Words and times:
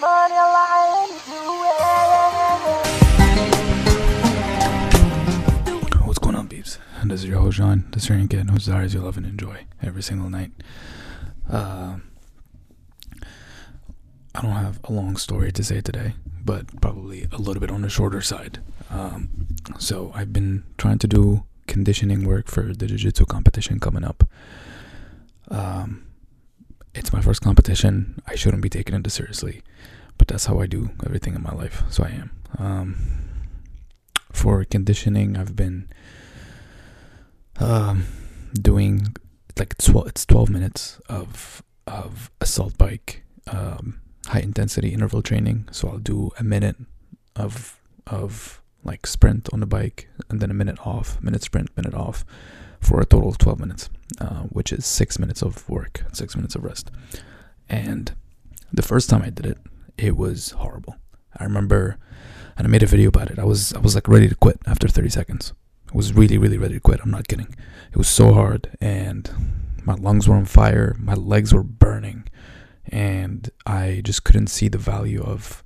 What's 0.00 0.08
going 6.18 6.34
on, 6.34 6.48
peeps? 6.48 6.78
And 6.98 7.10
this 7.10 7.20
is 7.20 7.28
your 7.28 7.40
host, 7.40 7.58
John, 7.58 7.86
the 7.90 8.00
Syrian 8.00 8.26
kid 8.26 8.48
who 8.48 8.56
desires 8.56 8.94
you 8.94 9.00
love 9.00 9.18
and 9.18 9.26
enjoy 9.26 9.66
every 9.82 10.02
single 10.02 10.30
night. 10.30 10.52
Uh, 11.50 11.96
I 14.34 14.40
don't 14.40 14.52
have 14.52 14.80
a 14.84 14.92
long 14.92 15.16
story 15.16 15.52
to 15.52 15.62
say 15.62 15.82
today, 15.82 16.14
but 16.42 16.80
probably 16.80 17.26
a 17.30 17.36
little 17.36 17.60
bit 17.60 17.70
on 17.70 17.82
the 17.82 17.90
shorter 17.90 18.22
side. 18.22 18.60
Um, 18.88 19.48
so 19.78 20.12
I've 20.14 20.32
been 20.32 20.64
trying 20.78 20.98
to 21.00 21.08
do 21.08 21.44
conditioning 21.66 22.26
work 22.26 22.48
for 22.48 22.72
the 22.72 22.86
jiu-jitsu 22.86 23.26
competition 23.26 23.78
coming 23.78 24.04
up. 24.04 24.24
Um, 25.48 26.06
it's 27.00 27.12
my 27.14 27.22
first 27.22 27.40
competition. 27.40 28.20
I 28.26 28.34
shouldn't 28.36 28.62
be 28.62 28.68
taking 28.68 28.94
it 28.94 29.10
seriously, 29.10 29.62
but 30.18 30.28
that's 30.28 30.44
how 30.44 30.60
I 30.60 30.66
do 30.66 30.90
everything 31.04 31.34
in 31.34 31.42
my 31.42 31.54
life. 31.62 31.82
So 31.88 32.04
I 32.04 32.10
am. 32.10 32.30
Um, 32.58 32.86
for 34.30 34.62
conditioning, 34.64 35.36
I've 35.36 35.56
been 35.56 35.88
um, 37.58 38.06
doing 38.52 39.16
like 39.58 39.76
twelve. 39.78 40.08
It's 40.08 40.26
twelve 40.26 40.50
minutes 40.50 41.00
of 41.08 41.62
of 41.86 42.30
assault 42.40 42.76
bike, 42.76 43.24
um, 43.46 44.00
high 44.26 44.40
intensity 44.40 44.90
interval 44.92 45.22
training. 45.22 45.68
So 45.72 45.88
I'll 45.88 45.98
do 45.98 46.30
a 46.38 46.44
minute 46.44 46.76
of 47.34 47.80
of 48.06 48.60
like 48.84 49.06
sprint 49.06 49.48
on 49.54 49.60
the 49.60 49.66
bike, 49.66 50.08
and 50.28 50.40
then 50.40 50.50
a 50.50 50.54
minute 50.54 50.78
off, 50.86 51.20
minute 51.22 51.42
sprint, 51.42 51.74
minute 51.76 51.94
off, 51.94 52.26
for 52.80 53.00
a 53.00 53.06
total 53.06 53.28
of 53.28 53.38
twelve 53.38 53.60
minutes, 53.60 53.90
uh, 54.20 54.42
which 54.44 54.72
is 54.72 54.84
six 54.86 55.18
minutes 55.18 55.42
of 55.42 55.68
work, 55.68 56.04
six 56.12 56.34
minutes 56.34 56.54
of 56.54 56.64
rest. 56.64 56.90
And 57.68 58.12
the 58.72 58.82
first 58.82 59.08
time 59.10 59.22
I 59.22 59.30
did 59.30 59.46
it, 59.46 59.58
it 59.96 60.16
was 60.16 60.50
horrible. 60.52 60.96
I 61.36 61.44
remember, 61.44 61.98
and 62.56 62.66
I 62.66 62.70
made 62.70 62.82
a 62.82 62.86
video 62.86 63.08
about 63.08 63.30
it. 63.30 63.38
I 63.38 63.44
was 63.44 63.72
I 63.74 63.78
was 63.78 63.94
like 63.94 64.08
ready 64.08 64.28
to 64.28 64.34
quit 64.34 64.58
after 64.66 64.88
thirty 64.88 65.10
seconds. 65.10 65.52
I 65.92 65.96
was 65.96 66.12
really, 66.12 66.38
really 66.38 66.58
ready 66.58 66.74
to 66.74 66.80
quit. 66.80 67.00
I'm 67.02 67.10
not 67.10 67.28
kidding. 67.28 67.54
It 67.92 67.96
was 67.96 68.08
so 68.08 68.32
hard, 68.32 68.76
and 68.80 69.30
my 69.84 69.94
lungs 69.94 70.28
were 70.28 70.36
on 70.36 70.46
fire. 70.46 70.96
My 70.98 71.14
legs 71.14 71.52
were 71.52 71.64
burning, 71.64 72.28
and 72.86 73.50
I 73.66 74.00
just 74.04 74.24
couldn't 74.24 74.48
see 74.48 74.68
the 74.68 74.78
value 74.78 75.22
of. 75.22 75.62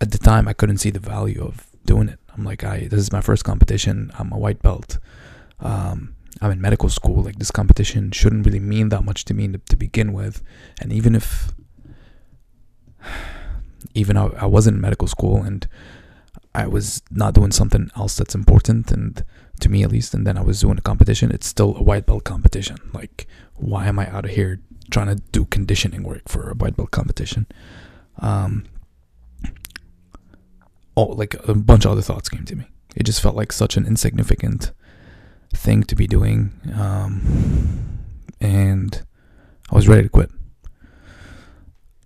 At 0.00 0.12
the 0.12 0.18
time, 0.18 0.46
I 0.46 0.52
couldn't 0.52 0.78
see 0.78 0.90
the 0.90 1.00
value 1.00 1.42
of 1.42 1.66
doing 1.84 2.08
it. 2.08 2.20
I'm 2.32 2.44
like, 2.44 2.62
I 2.62 2.86
this 2.86 3.00
is 3.00 3.12
my 3.12 3.20
first 3.20 3.44
competition. 3.44 4.12
I'm 4.18 4.30
a 4.32 4.38
white 4.38 4.62
belt. 4.62 4.98
Um, 5.60 6.14
I'm 6.40 6.52
in 6.52 6.60
medical 6.60 6.88
school. 6.88 7.22
Like 7.22 7.38
this 7.38 7.50
competition 7.50 8.10
shouldn't 8.12 8.46
really 8.46 8.60
mean 8.60 8.90
that 8.90 9.04
much 9.04 9.24
to 9.26 9.34
me 9.34 9.48
to, 9.48 9.58
to 9.58 9.76
begin 9.76 10.12
with, 10.12 10.42
and 10.80 10.92
even 10.92 11.14
if, 11.14 11.52
even 13.94 14.16
I, 14.16 14.26
I 14.26 14.46
wasn't 14.46 14.76
in 14.76 14.80
medical 14.80 15.08
school 15.08 15.42
and 15.42 15.66
I 16.54 16.66
was 16.66 17.02
not 17.10 17.34
doing 17.34 17.52
something 17.52 17.90
else 17.96 18.16
that's 18.16 18.34
important 18.34 18.90
and 18.90 19.24
to 19.60 19.68
me 19.68 19.82
at 19.82 19.92
least 19.92 20.14
and 20.14 20.26
then 20.26 20.36
I 20.36 20.40
was 20.40 20.60
doing 20.60 20.78
a 20.78 20.80
competition 20.80 21.30
it's 21.30 21.46
still 21.46 21.76
a 21.76 21.82
white 21.82 22.06
belt 22.06 22.24
competition. 22.24 22.78
Like 22.92 23.26
why 23.54 23.86
am 23.86 23.98
I 23.98 24.08
out 24.08 24.24
of 24.24 24.32
here 24.32 24.60
trying 24.90 25.06
to 25.08 25.16
do 25.16 25.44
conditioning 25.44 26.02
work 26.02 26.28
for 26.28 26.50
a 26.50 26.54
white 26.54 26.76
belt 26.76 26.90
competition? 26.90 27.46
Um 28.18 28.64
oh 30.96 31.04
like 31.04 31.34
a 31.46 31.54
bunch 31.54 31.84
of 31.84 31.92
other 31.92 32.02
thoughts 32.02 32.28
came 32.28 32.44
to 32.46 32.56
me. 32.56 32.66
It 32.96 33.04
just 33.04 33.20
felt 33.20 33.36
like 33.36 33.52
such 33.52 33.76
an 33.76 33.86
insignificant 33.86 34.72
thing 35.54 35.82
to 35.82 35.94
be 35.94 36.06
doing 36.06 36.52
um 36.74 38.04
and 38.40 39.02
I 39.70 39.74
was 39.74 39.88
ready 39.88 40.02
to 40.02 40.08
quit 40.08 40.30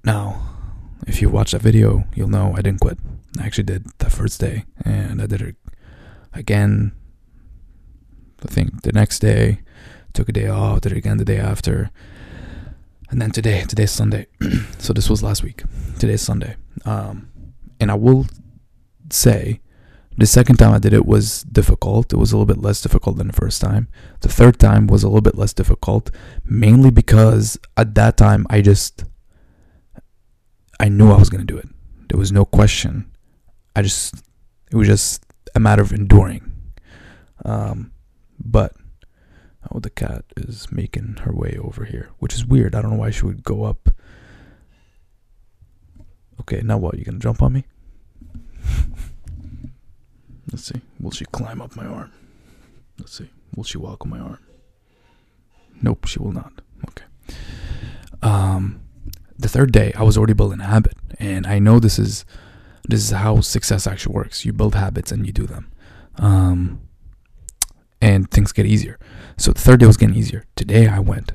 now 0.04 0.42
if 1.06 1.20
you 1.20 1.28
watch 1.28 1.52
that 1.52 1.62
video 1.62 2.04
you'll 2.14 2.28
know 2.28 2.54
I 2.56 2.62
didn't 2.62 2.80
quit 2.80 2.98
I 3.40 3.46
actually 3.46 3.64
did 3.64 3.86
the 3.98 4.10
first 4.10 4.40
day, 4.40 4.64
and 4.84 5.22
I 5.22 5.26
did 5.26 5.40
it 5.40 5.56
again. 6.32 6.92
I 8.44 8.48
think 8.48 8.82
the 8.82 8.92
next 8.92 9.20
day, 9.20 9.60
took 10.12 10.28
a 10.28 10.32
day 10.32 10.48
off, 10.48 10.82
did 10.82 10.92
it 10.92 10.98
again 10.98 11.16
the 11.16 11.24
day 11.24 11.38
after, 11.38 11.90
and 13.10 13.22
then 13.22 13.30
today, 13.30 13.64
today's 13.66 13.90
Sunday. 13.90 14.26
so 14.78 14.92
this 14.92 15.08
was 15.08 15.22
last 15.22 15.42
week. 15.42 15.62
Today's 15.98 16.20
Sunday, 16.20 16.56
um, 16.84 17.32
and 17.80 17.90
I 17.90 17.94
will 17.94 18.26
say, 19.10 19.60
the 20.16 20.26
second 20.26 20.56
time 20.56 20.72
I 20.72 20.78
did 20.78 20.92
it 20.92 21.06
was 21.06 21.42
difficult. 21.44 22.12
It 22.12 22.16
was 22.16 22.32
a 22.32 22.36
little 22.36 22.46
bit 22.46 22.62
less 22.62 22.82
difficult 22.82 23.16
than 23.16 23.28
the 23.28 23.32
first 23.32 23.60
time. 23.60 23.88
The 24.20 24.28
third 24.28 24.58
time 24.58 24.86
was 24.86 25.02
a 25.02 25.08
little 25.08 25.22
bit 25.22 25.36
less 25.36 25.52
difficult, 25.52 26.10
mainly 26.44 26.90
because 26.90 27.58
at 27.76 27.94
that 27.94 28.16
time 28.16 28.46
I 28.50 28.60
just 28.60 29.04
I 30.78 30.88
knew 30.88 31.10
I 31.10 31.18
was 31.18 31.30
gonna 31.30 31.44
do 31.44 31.56
it. 31.56 31.68
There 32.08 32.18
was 32.18 32.32
no 32.32 32.44
question. 32.44 33.10
I 33.74 33.82
just 33.82 34.16
it 34.70 34.76
was 34.76 34.88
just 34.88 35.24
a 35.54 35.60
matter 35.60 35.82
of 35.82 35.92
enduring. 35.92 36.52
Um, 37.44 37.92
but 38.38 38.74
oh, 39.70 39.80
the 39.80 39.90
cat 39.90 40.24
is 40.36 40.70
making 40.70 41.18
her 41.22 41.32
way 41.32 41.58
over 41.60 41.84
here, 41.84 42.10
which 42.18 42.34
is 42.34 42.44
weird. 42.44 42.74
I 42.74 42.82
don't 42.82 42.92
know 42.92 42.98
why 42.98 43.10
she 43.10 43.24
would 43.24 43.44
go 43.44 43.64
up. 43.64 43.88
Okay, 46.40 46.60
now 46.62 46.76
what? 46.76 46.98
You 46.98 47.04
gonna 47.04 47.18
jump 47.18 47.40
on 47.40 47.54
me? 47.54 47.64
Let's 50.52 50.64
see. 50.64 50.80
Will 51.00 51.10
she 51.10 51.24
climb 51.26 51.60
up 51.60 51.74
my 51.74 51.86
arm? 51.86 52.12
Let's 52.98 53.16
see. 53.16 53.30
Will 53.56 53.64
she 53.64 53.78
walk 53.78 54.04
on 54.04 54.10
my 54.10 54.18
arm? 54.18 54.38
Nope, 55.80 56.06
she 56.06 56.18
will 56.18 56.32
not. 56.32 56.52
Okay. 56.88 57.04
Um, 58.22 58.82
the 59.38 59.48
third 59.48 59.72
day, 59.72 59.92
I 59.96 60.02
was 60.02 60.16
already 60.16 60.34
building 60.34 60.60
a 60.60 60.66
habit, 60.66 60.94
and 61.18 61.46
I 61.46 61.58
know 61.58 61.80
this 61.80 61.98
is 61.98 62.24
this 62.88 63.00
is 63.02 63.10
how 63.10 63.40
success 63.40 63.86
actually 63.86 64.14
works. 64.14 64.44
You 64.44 64.52
build 64.52 64.74
habits 64.74 65.12
and 65.12 65.26
you 65.26 65.32
do 65.32 65.46
them. 65.46 65.70
Um, 66.16 66.80
and 68.00 68.30
things 68.30 68.52
get 68.52 68.66
easier. 68.66 68.98
So 69.38 69.52
the 69.52 69.60
third 69.60 69.80
day 69.80 69.86
was 69.86 69.96
getting 69.96 70.16
easier. 70.16 70.44
Today 70.56 70.88
I 70.88 70.98
went. 70.98 71.32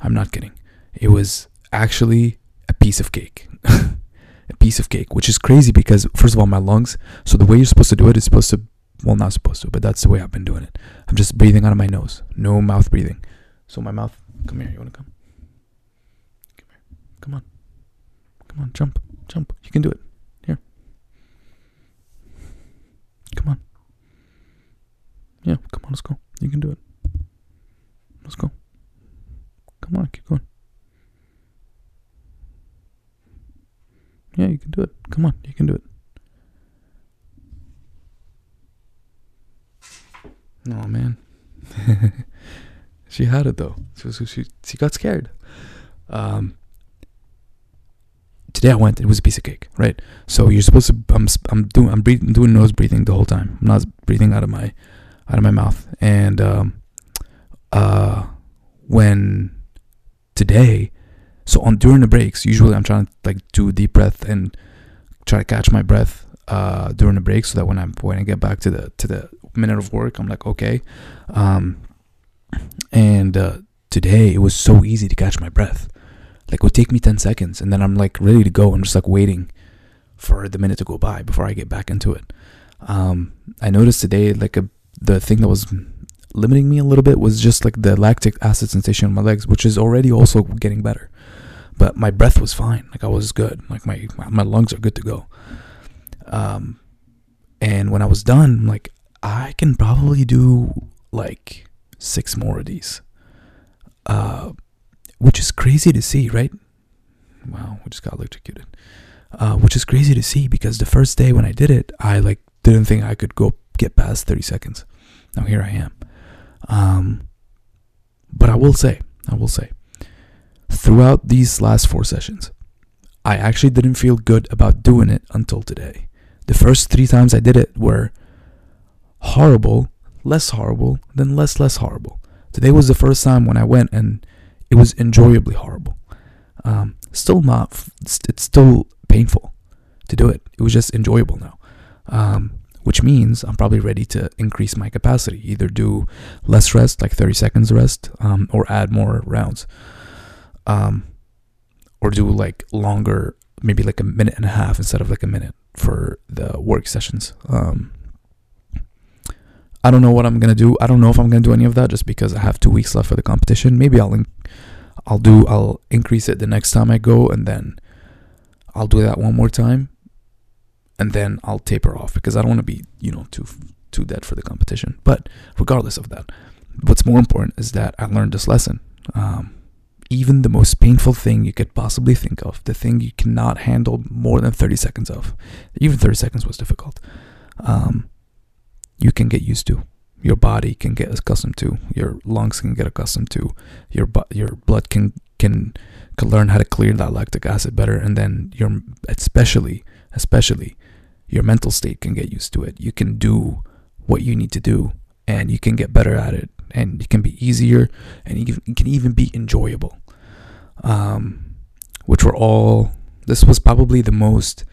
I'm 0.00 0.14
not 0.14 0.30
kidding. 0.32 0.52
It 0.94 1.08
was 1.08 1.48
actually 1.72 2.38
a 2.68 2.74
piece 2.74 3.00
of 3.00 3.10
cake. 3.12 3.48
piece 4.64 4.78
of 4.78 4.88
cake, 4.88 5.14
which 5.14 5.28
is 5.28 5.38
crazy 5.38 5.72
because 5.72 6.06
first 6.16 6.34
of 6.34 6.40
all, 6.40 6.46
my 6.46 6.58
lungs. 6.58 6.96
So 7.24 7.36
the 7.36 7.46
way 7.46 7.56
you're 7.58 7.66
supposed 7.66 7.90
to 7.90 7.96
do 7.96 8.08
it 8.08 8.16
is 8.16 8.24
supposed 8.24 8.50
to, 8.50 8.60
well, 9.04 9.16
not 9.16 9.32
supposed 9.32 9.62
to, 9.62 9.70
but 9.70 9.82
that's 9.82 10.02
the 10.02 10.08
way 10.08 10.20
I've 10.20 10.30
been 10.30 10.44
doing 10.44 10.62
it. 10.62 10.78
I'm 11.08 11.16
just 11.16 11.36
breathing 11.36 11.64
out 11.64 11.72
of 11.72 11.78
my 11.78 11.86
nose, 11.86 12.22
no 12.36 12.60
mouth 12.60 12.90
breathing. 12.90 13.22
So 13.66 13.80
my 13.80 13.92
mouth. 13.92 14.16
Come 14.46 14.60
here. 14.60 14.70
You 14.70 14.78
wanna 14.78 14.90
come? 14.90 15.12
Come 16.56 16.68
here. 16.70 16.80
Come 17.20 17.34
on. 17.34 17.42
Come 18.48 18.60
on. 18.62 18.70
Jump. 18.72 18.98
Jump. 19.28 19.52
You 19.64 19.70
can 19.70 19.82
do 19.82 19.90
it. 19.90 20.00
Come 23.34 23.48
on. 23.48 23.60
Yeah, 25.42 25.56
come 25.72 25.84
on, 25.84 25.90
let's 25.90 26.00
go. 26.00 26.18
You 26.40 26.48
can 26.48 26.60
do 26.60 26.70
it. 26.70 26.78
Let's 28.22 28.36
go. 28.36 28.50
Come 29.82 29.96
on, 29.96 30.06
keep 30.12 30.24
going. 30.26 30.40
Yeah, 34.36 34.43
you 34.54 34.58
can 34.58 34.70
do 34.70 34.82
it. 34.82 34.90
Come 35.10 35.26
on, 35.26 35.34
you 35.44 35.52
can 35.52 35.66
do 35.66 35.74
it. 35.74 35.82
No, 40.64 40.76
man. 40.86 41.18
she 43.08 43.24
had 43.24 43.48
it 43.48 43.56
though. 43.56 43.74
So 43.94 44.12
she 44.12 44.46
she 44.62 44.76
got 44.76 44.94
scared. 44.94 45.28
Um, 46.08 46.56
today 48.52 48.70
I 48.70 48.76
went. 48.76 49.00
It 49.00 49.06
was 49.06 49.18
a 49.18 49.22
piece 49.22 49.36
of 49.36 49.42
cake, 49.42 49.66
right? 49.76 50.00
So 50.28 50.48
you're 50.50 50.62
supposed 50.62 50.86
to. 50.86 50.96
I'm 51.12 51.26
I'm 51.48 51.66
doing 51.66 51.88
I'm 51.88 52.00
breathing 52.02 52.32
doing 52.32 52.52
nose 52.52 52.70
breathing 52.70 53.04
the 53.04 53.12
whole 53.12 53.26
time. 53.26 53.58
I'm 53.60 53.66
not 53.66 53.84
breathing 54.06 54.32
out 54.32 54.44
of 54.44 54.50
my 54.50 54.72
out 55.28 55.38
of 55.38 55.42
my 55.42 55.50
mouth. 55.50 55.88
And 56.00 56.40
um, 56.40 56.80
uh, 57.72 58.26
when 58.86 59.50
today, 60.36 60.92
so 61.44 61.60
on 61.62 61.76
during 61.76 62.00
the 62.00 62.06
breaks, 62.06 62.44
usually 62.44 62.74
I'm 62.74 62.84
trying 62.84 63.06
to 63.06 63.12
like 63.24 63.38
do 63.52 63.68
a 63.68 63.72
deep 63.72 63.92
breath 63.92 64.26
and 64.28 64.56
try 65.26 65.40
to 65.40 65.44
catch 65.44 65.70
my 65.70 65.82
breath 65.82 66.26
uh, 66.48 66.92
during 66.92 67.14
the 67.14 67.20
break, 67.20 67.44
so 67.44 67.58
that 67.58 67.66
when 67.66 67.78
I 67.78 67.86
when 68.00 68.18
I 68.18 68.22
get 68.22 68.40
back 68.40 68.60
to 68.60 68.70
the 68.70 68.92
to 68.96 69.06
the 69.06 69.28
minute 69.54 69.78
of 69.78 69.92
work, 69.92 70.18
I'm 70.18 70.28
like 70.28 70.46
okay. 70.46 70.80
Um, 71.28 71.80
and 72.92 73.36
uh, 73.36 73.58
today 73.90 74.34
it 74.34 74.38
was 74.38 74.54
so 74.54 74.84
easy 74.84 75.08
to 75.08 75.14
catch 75.14 75.40
my 75.40 75.48
breath. 75.48 75.88
Like 76.50 76.60
it 76.60 76.62
would 76.62 76.74
take 76.74 76.90
me 76.90 76.98
10 76.98 77.18
seconds 77.18 77.60
and 77.60 77.72
then 77.72 77.80
i'm 77.80 77.94
like 77.94 78.20
ready 78.20 78.44
to 78.44 78.50
go 78.50 78.74
i'm 78.74 78.82
just 78.82 78.94
like 78.94 79.08
waiting 79.08 79.50
for 80.16 80.48
the 80.48 80.58
minute 80.58 80.78
to 80.78 80.84
go 80.84 80.98
by 80.98 81.22
before 81.22 81.46
i 81.46 81.52
get 81.52 81.68
back 81.68 81.90
into 81.90 82.12
it. 82.12 82.32
Um, 82.86 83.32
i 83.62 83.70
noticed 83.70 84.00
today 84.00 84.32
like 84.32 84.56
a, 84.56 84.68
the 85.00 85.20
thing 85.20 85.40
that 85.40 85.48
was 85.48 85.72
limiting 86.34 86.68
me 86.68 86.78
a 86.78 86.84
little 86.84 87.02
bit 87.02 87.18
was 87.18 87.40
just 87.40 87.64
like 87.64 87.80
the 87.80 87.98
lactic 87.98 88.34
acid 88.42 88.68
sensation 88.68 89.08
in 89.08 89.14
my 89.14 89.22
legs 89.22 89.46
which 89.46 89.64
is 89.64 89.78
already 89.78 90.10
also 90.12 90.42
getting 90.42 90.82
better 90.82 91.08
but 91.76 91.96
my 91.96 92.10
breath 92.10 92.40
was 92.40 92.52
fine 92.52 92.86
like 92.90 93.02
i 93.04 93.06
was 93.08 93.32
good 93.32 93.60
like 93.70 93.86
my 93.86 94.06
my 94.28 94.42
lungs 94.42 94.72
are 94.72 94.78
good 94.78 94.94
to 94.94 95.02
go 95.02 95.26
um, 96.26 96.80
and 97.60 97.90
when 97.90 98.02
i 98.02 98.06
was 98.06 98.22
done 98.22 98.66
like 98.66 98.90
i 99.22 99.54
can 99.58 99.74
probably 99.74 100.24
do 100.24 100.88
like 101.12 101.66
six 101.98 102.36
more 102.36 102.58
of 102.58 102.66
these 102.66 103.00
uh 104.06 104.52
which 105.18 105.38
is 105.38 105.50
crazy 105.50 105.92
to 105.92 106.02
see, 106.02 106.28
right? 106.28 106.52
Wow, 107.48 107.78
we 107.84 107.88
just 107.90 108.02
got 108.02 108.14
electrocuted. 108.14 108.66
uh, 109.32 109.56
which 109.56 109.74
is 109.74 109.84
crazy 109.84 110.14
to 110.14 110.22
see 110.22 110.48
because 110.48 110.78
the 110.78 110.86
first 110.86 111.18
day 111.18 111.32
when 111.32 111.44
I 111.44 111.52
did 111.52 111.70
it, 111.70 111.92
I 111.98 112.18
like 112.20 112.40
didn't 112.62 112.84
think 112.84 113.02
I 113.04 113.14
could 113.14 113.34
go 113.34 113.52
get 113.78 113.96
past 113.96 114.26
30 114.26 114.42
seconds. 114.42 114.84
Now 115.36 115.44
here 115.44 115.62
I 115.62 115.70
am. 115.70 115.92
Um, 116.68 117.28
but 118.32 118.48
I 118.48 118.54
will 118.56 118.72
say, 118.74 119.00
I 119.28 119.34
will 119.34 119.48
say, 119.48 119.70
throughout 120.70 121.28
these 121.28 121.60
last 121.60 121.88
four 121.88 122.04
sessions, 122.04 122.50
I 123.24 123.36
actually 123.36 123.70
didn't 123.70 123.94
feel 123.94 124.16
good 124.16 124.46
about 124.50 124.82
doing 124.82 125.08
it 125.08 125.22
until 125.30 125.62
today. 125.62 126.08
The 126.46 126.54
first 126.54 126.90
three 126.90 127.06
times 127.06 127.32
I 127.32 127.40
did 127.40 127.56
it 127.56 127.76
were 127.76 128.12
horrible, 129.20 129.90
less 130.24 130.50
horrible, 130.50 130.98
then 131.14 131.34
less, 131.34 131.58
less 131.58 131.78
horrible. 131.78 132.20
Today 132.52 132.70
was 132.70 132.88
the 132.88 132.94
first 132.94 133.24
time 133.24 133.46
when 133.46 133.56
I 133.56 133.64
went 133.64 133.90
and 133.92 134.24
it 134.70 134.74
was 134.74 134.92
enjoyably 134.94 135.54
horrible. 135.54 135.98
Um, 136.64 136.96
still 137.12 137.42
not, 137.42 137.88
it's 138.02 138.42
still 138.42 138.86
painful 139.08 139.54
to 140.08 140.16
do 140.16 140.28
it. 140.28 140.42
It 140.58 140.62
was 140.62 140.72
just 140.72 140.94
enjoyable 140.94 141.36
now. 141.36 141.58
Um, 142.06 142.60
which 142.82 143.02
means 143.02 143.42
I'm 143.42 143.56
probably 143.56 143.80
ready 143.80 144.04
to 144.06 144.28
increase 144.36 144.76
my 144.76 144.90
capacity, 144.90 145.40
either 145.50 145.68
do 145.68 146.06
less 146.46 146.74
rest, 146.74 147.00
like 147.00 147.12
30 147.12 147.32
seconds 147.32 147.72
rest, 147.72 148.10
um, 148.20 148.48
or 148.52 148.70
add 148.70 148.92
more 148.92 149.22
rounds. 149.24 149.66
Um, 150.66 151.06
or 152.00 152.10
do 152.10 152.28
like 152.28 152.64
longer, 152.72 153.36
maybe 153.62 153.82
like 153.82 154.00
a 154.00 154.04
minute 154.04 154.34
and 154.36 154.44
a 154.44 154.48
half 154.48 154.78
instead 154.78 155.00
of 155.00 155.10
like 155.10 155.22
a 155.22 155.26
minute 155.26 155.54
for 155.74 156.18
the 156.28 156.60
work 156.60 156.86
sessions. 156.86 157.32
Um, 157.48 157.92
I 159.82 159.90
don't 159.90 160.00
know 160.00 160.12
what 160.12 160.24
I'm 160.24 160.38
gonna 160.38 160.54
do. 160.54 160.76
I 160.80 160.86
don't 160.86 161.00
know 161.00 161.10
if 161.10 161.18
I'm 161.18 161.28
gonna 161.28 161.42
do 161.42 161.52
any 161.52 161.64
of 161.64 161.74
that 161.74 161.90
just 161.90 162.06
because 162.06 162.34
I 162.34 162.40
have 162.40 162.58
two 162.58 162.70
weeks 162.70 162.94
left 162.94 163.08
for 163.08 163.16
the 163.16 163.22
competition. 163.22 163.78
Maybe 163.78 164.00
I'll 164.00 164.24
I'll 165.06 165.18
do 165.18 165.46
I'll 165.46 165.80
increase 165.90 166.28
it 166.28 166.38
the 166.38 166.46
next 166.46 166.70
time 166.70 166.90
I 166.90 166.98
go, 166.98 167.28
and 167.28 167.46
then 167.46 167.78
I'll 168.74 168.86
do 168.86 169.02
that 169.02 169.18
one 169.18 169.34
more 169.34 169.50
time, 169.50 169.90
and 170.98 171.12
then 171.12 171.38
I'll 171.44 171.58
taper 171.58 171.96
off 171.98 172.14
because 172.14 172.36
I 172.36 172.40
don't 172.40 172.48
want 172.48 172.60
to 172.60 172.64
be 172.64 172.84
you 172.98 173.12
know 173.12 173.26
too 173.30 173.46
too 173.90 174.04
dead 174.04 174.24
for 174.24 174.34
the 174.34 174.42
competition. 174.42 174.98
But 175.04 175.28
regardless 175.58 175.98
of 175.98 176.08
that, 176.08 176.32
what's 176.82 177.04
more 177.04 177.18
important 177.18 177.54
is 177.58 177.72
that 177.72 177.94
I 177.98 178.06
learned 178.06 178.32
this 178.32 178.48
lesson. 178.48 178.80
Um, 179.14 179.54
even 180.10 180.42
the 180.42 180.48
most 180.48 180.80
painful 180.80 181.14
thing 181.14 181.44
you 181.44 181.52
could 181.52 181.74
possibly 181.74 182.14
think 182.14 182.44
of, 182.44 182.62
the 182.64 182.74
thing 182.74 183.00
you 183.00 183.12
cannot 183.12 183.58
handle 183.58 184.02
more 184.10 184.40
than 184.40 184.52
30 184.52 184.76
seconds 184.76 185.10
of, 185.10 185.34
even 185.80 185.98
30 185.98 186.14
seconds 186.14 186.46
was 186.46 186.56
difficult, 186.56 187.00
um, 187.60 188.08
you 188.98 189.12
can 189.12 189.28
get 189.28 189.42
used 189.42 189.66
to. 189.66 189.84
Your 190.22 190.36
body 190.36 190.74
can 190.74 190.94
get 190.94 191.18
accustomed 191.18 191.56
to. 191.58 191.78
Your 191.94 192.18
lungs 192.24 192.60
can 192.60 192.74
get 192.74 192.86
accustomed 192.86 193.30
to. 193.32 193.54
Your 193.90 194.08
your 194.30 194.56
blood 194.66 194.88
can 194.88 195.12
can 195.38 195.74
can 196.16 196.30
learn 196.30 196.48
how 196.48 196.56
to 196.56 196.64
clear 196.64 196.94
that 196.94 197.12
lactic 197.12 197.44
acid 197.44 197.76
better, 197.76 197.96
and 197.96 198.16
then 198.16 198.52
your 198.56 198.80
especially 199.06 199.84
especially 200.12 200.76
your 201.28 201.42
mental 201.42 201.70
state 201.70 202.00
can 202.00 202.14
get 202.14 202.32
used 202.32 202.54
to 202.54 202.62
it. 202.62 202.80
You 202.80 202.90
can 202.90 203.18
do 203.18 203.62
what 204.06 204.22
you 204.22 204.34
need 204.34 204.52
to 204.52 204.60
do, 204.60 204.92
and 205.28 205.50
you 205.50 205.58
can 205.58 205.76
get 205.76 205.92
better 205.92 206.14
at 206.14 206.32
it 206.32 206.48
and 206.74 207.00
it 207.00 207.08
can 207.08 207.22
be 207.22 207.44
easier 207.44 207.88
and 208.26 208.36
it 208.36 208.76
can 208.76 208.86
even 208.86 209.12
be 209.12 209.30
enjoyable. 209.32 209.96
Um, 210.82 211.54
which 212.04 212.24
were 212.24 212.36
all, 212.36 212.92
this 213.26 213.44
was 213.44 213.58
probably 213.58 214.02
the 214.02 214.12
most 214.12 214.64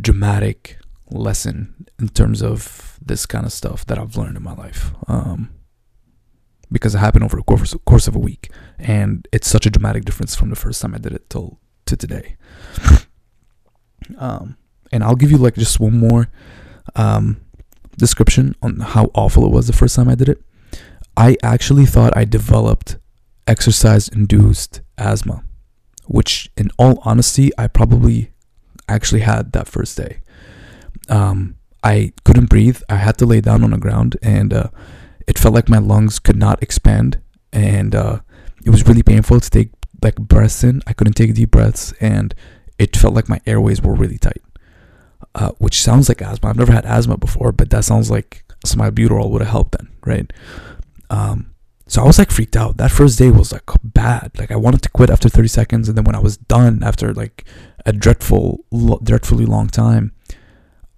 dramatic 0.00 0.78
lesson 1.10 1.86
in 1.98 2.08
terms 2.08 2.42
of 2.42 2.98
this 3.04 3.26
kind 3.26 3.44
of 3.44 3.52
stuff 3.52 3.84
that 3.86 3.98
I've 3.98 4.16
learned 4.16 4.36
in 4.36 4.42
my 4.42 4.54
life. 4.54 4.92
Um, 5.08 5.50
because 6.70 6.94
it 6.94 6.98
happened 6.98 7.24
over 7.24 7.36
the 7.36 7.42
course, 7.42 7.74
course 7.84 8.08
of 8.08 8.16
a 8.16 8.18
week 8.18 8.50
and 8.78 9.28
it's 9.32 9.48
such 9.48 9.66
a 9.66 9.70
dramatic 9.70 10.06
difference 10.06 10.34
from 10.34 10.48
the 10.48 10.56
first 10.56 10.80
time 10.80 10.94
I 10.94 10.98
did 10.98 11.12
it 11.12 11.28
till 11.28 11.58
to 11.86 11.96
today. 11.96 12.36
Um, 14.16 14.56
and 14.90 15.04
I'll 15.04 15.16
give 15.16 15.30
you 15.30 15.38
like 15.38 15.54
just 15.54 15.80
one 15.80 15.98
more 15.98 16.28
um, 16.96 17.40
description 17.98 18.54
on 18.62 18.80
how 18.80 19.10
awful 19.14 19.44
it 19.44 19.50
was 19.50 19.66
the 19.66 19.72
first 19.72 19.96
time 19.96 20.08
I 20.08 20.14
did 20.14 20.28
it. 20.28 20.42
I 21.16 21.36
actually 21.42 21.86
thought 21.86 22.16
I 22.16 22.24
developed 22.24 22.96
exercise 23.46 24.08
induced 24.08 24.80
asthma, 24.96 25.44
which, 26.06 26.50
in 26.56 26.70
all 26.78 27.02
honesty, 27.04 27.50
I 27.58 27.68
probably 27.68 28.32
actually 28.88 29.20
had 29.20 29.52
that 29.52 29.68
first 29.68 29.96
day. 29.96 30.20
Um, 31.08 31.56
I 31.82 32.12
couldn't 32.24 32.48
breathe. 32.48 32.80
I 32.88 32.96
had 32.96 33.18
to 33.18 33.26
lay 33.26 33.40
down 33.40 33.64
on 33.64 33.70
the 33.70 33.78
ground, 33.78 34.16
and 34.22 34.52
uh, 34.52 34.68
it 35.26 35.38
felt 35.38 35.54
like 35.54 35.68
my 35.68 35.78
lungs 35.78 36.18
could 36.18 36.36
not 36.36 36.62
expand, 36.62 37.20
and 37.52 37.94
uh, 37.94 38.20
it 38.64 38.70
was 38.70 38.86
really 38.86 39.02
painful 39.02 39.40
to 39.40 39.50
take 39.50 39.70
like 40.02 40.16
breaths 40.16 40.64
in. 40.64 40.82
I 40.86 40.92
couldn't 40.92 41.14
take 41.14 41.34
deep 41.34 41.50
breaths, 41.50 41.92
and 42.00 42.34
it 42.78 42.96
felt 42.96 43.14
like 43.14 43.28
my 43.28 43.40
airways 43.46 43.82
were 43.82 43.94
really 43.94 44.18
tight, 44.18 44.42
uh, 45.34 45.50
which 45.58 45.82
sounds 45.82 46.08
like 46.08 46.22
asthma. 46.22 46.50
I've 46.50 46.56
never 46.56 46.72
had 46.72 46.86
asthma 46.86 47.16
before, 47.16 47.52
but 47.52 47.70
that 47.70 47.84
sounds 47.84 48.10
like 48.10 48.44
some 48.64 48.80
albuterol 48.80 49.30
would 49.30 49.42
have 49.42 49.50
helped 49.50 49.72
then, 49.72 49.88
right? 50.06 50.32
Um, 51.12 51.54
so 51.86 52.02
I 52.02 52.06
was 52.06 52.18
like 52.18 52.30
freaked 52.30 52.56
out. 52.56 52.78
That 52.78 52.90
first 52.90 53.18
day 53.18 53.30
was 53.30 53.52
like 53.52 53.68
bad. 53.84 54.32
Like 54.38 54.50
I 54.50 54.56
wanted 54.56 54.82
to 54.82 54.88
quit 54.88 55.10
after 55.10 55.28
30 55.28 55.48
seconds, 55.48 55.88
and 55.88 55.96
then 55.96 56.04
when 56.04 56.14
I 56.14 56.20
was 56.20 56.38
done 56.38 56.82
after 56.82 57.12
like 57.12 57.44
a 57.84 57.92
dreadful, 57.92 58.64
lo- 58.70 59.00
dreadfully 59.02 59.44
long 59.44 59.68
time, 59.68 60.12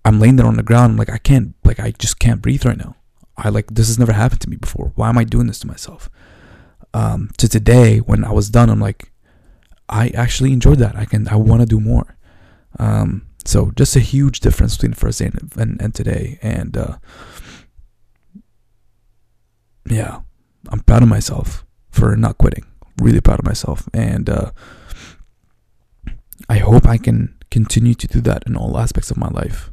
I'm 0.04 0.20
laying 0.20 0.36
there 0.36 0.46
on 0.46 0.56
the 0.56 0.62
ground. 0.62 0.92
I'm 0.92 0.96
like 0.96 1.10
I 1.10 1.18
can't, 1.18 1.54
like 1.64 1.80
I 1.80 1.90
just 1.90 2.20
can't 2.20 2.40
breathe 2.40 2.64
right 2.64 2.76
now. 2.76 2.94
I 3.36 3.48
like 3.48 3.74
this 3.74 3.88
has 3.88 3.98
never 3.98 4.12
happened 4.12 4.40
to 4.42 4.50
me 4.50 4.56
before. 4.56 4.92
Why 4.94 5.08
am 5.08 5.18
I 5.18 5.24
doing 5.24 5.48
this 5.48 5.58
to 5.60 5.66
myself? 5.66 6.08
Um, 6.92 7.30
to 7.38 7.48
today, 7.48 7.98
when 7.98 8.24
I 8.24 8.30
was 8.30 8.48
done, 8.48 8.70
I'm 8.70 8.78
like, 8.78 9.10
I 9.88 10.08
actually 10.10 10.52
enjoyed 10.52 10.78
that. 10.78 10.94
I 10.94 11.06
can, 11.06 11.26
I 11.26 11.34
want 11.34 11.60
to 11.60 11.66
do 11.66 11.80
more. 11.80 12.16
Um, 12.78 13.26
so 13.44 13.72
just 13.72 13.96
a 13.96 14.00
huge 14.00 14.38
difference 14.38 14.76
between 14.76 14.92
the 14.92 14.96
first 14.96 15.18
day 15.18 15.26
and, 15.26 15.52
and, 15.56 15.82
and 15.82 15.94
today, 15.94 16.38
and 16.40 16.76
uh, 16.76 16.96
yeah, 19.86 20.20
I'm 20.68 20.80
proud 20.80 21.02
of 21.02 21.08
myself 21.08 21.64
for 21.90 22.16
not 22.16 22.38
quitting. 22.38 22.64
Really 23.02 23.20
proud 23.20 23.40
of 23.40 23.44
myself, 23.44 23.88
and 23.92 24.30
uh, 24.30 24.52
I 26.48 26.58
hope 26.58 26.86
I 26.86 26.96
can 26.96 27.36
continue 27.50 27.94
to 27.94 28.06
do 28.06 28.20
that 28.20 28.44
in 28.46 28.56
all 28.56 28.78
aspects 28.78 29.10
of 29.10 29.16
my 29.16 29.28
life. 29.28 29.70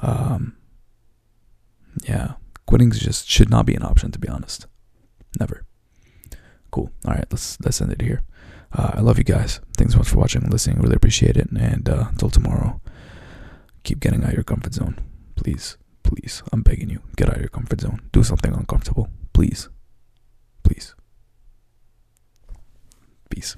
Um, 0.00 0.56
yeah, 2.04 2.34
quitting 2.66 2.90
just 2.90 3.28
should 3.28 3.50
not 3.50 3.66
be 3.66 3.74
an 3.74 3.82
option, 3.82 4.10
to 4.12 4.18
be 4.18 4.28
honest. 4.28 4.66
Never. 5.38 5.66
Cool. 6.70 6.90
All 7.04 7.14
right, 7.14 7.26
let's 7.30 7.60
let's 7.60 7.82
end 7.82 7.92
it 7.92 8.00
here. 8.00 8.22
Uh, 8.72 8.92
I 8.94 9.00
love 9.00 9.18
you 9.18 9.24
guys. 9.24 9.60
Thanks 9.76 9.92
so 9.92 9.98
much 9.98 10.08
for 10.08 10.18
watching 10.18 10.42
and 10.42 10.52
listening. 10.52 10.80
Really 10.80 10.96
appreciate 10.96 11.36
it. 11.36 11.50
And 11.50 11.88
uh, 11.88 12.06
until 12.10 12.30
tomorrow, 12.30 12.80
keep 13.82 14.00
getting 14.00 14.22
out 14.22 14.30
of 14.30 14.34
your 14.34 14.44
comfort 14.44 14.74
zone, 14.74 14.98
please 15.36 15.76
please, 16.08 16.42
I'm 16.52 16.62
begging 16.62 16.88
you, 16.88 17.00
get 17.16 17.28
out 17.28 17.36
of 17.36 17.42
your 17.42 17.50
comfort 17.50 17.80
zone. 17.82 18.00
Do 18.12 18.22
something 18.22 18.52
uncomfortable. 18.52 19.08
Please. 19.38 19.68
Please. 20.64 20.96
Peace. 23.30 23.54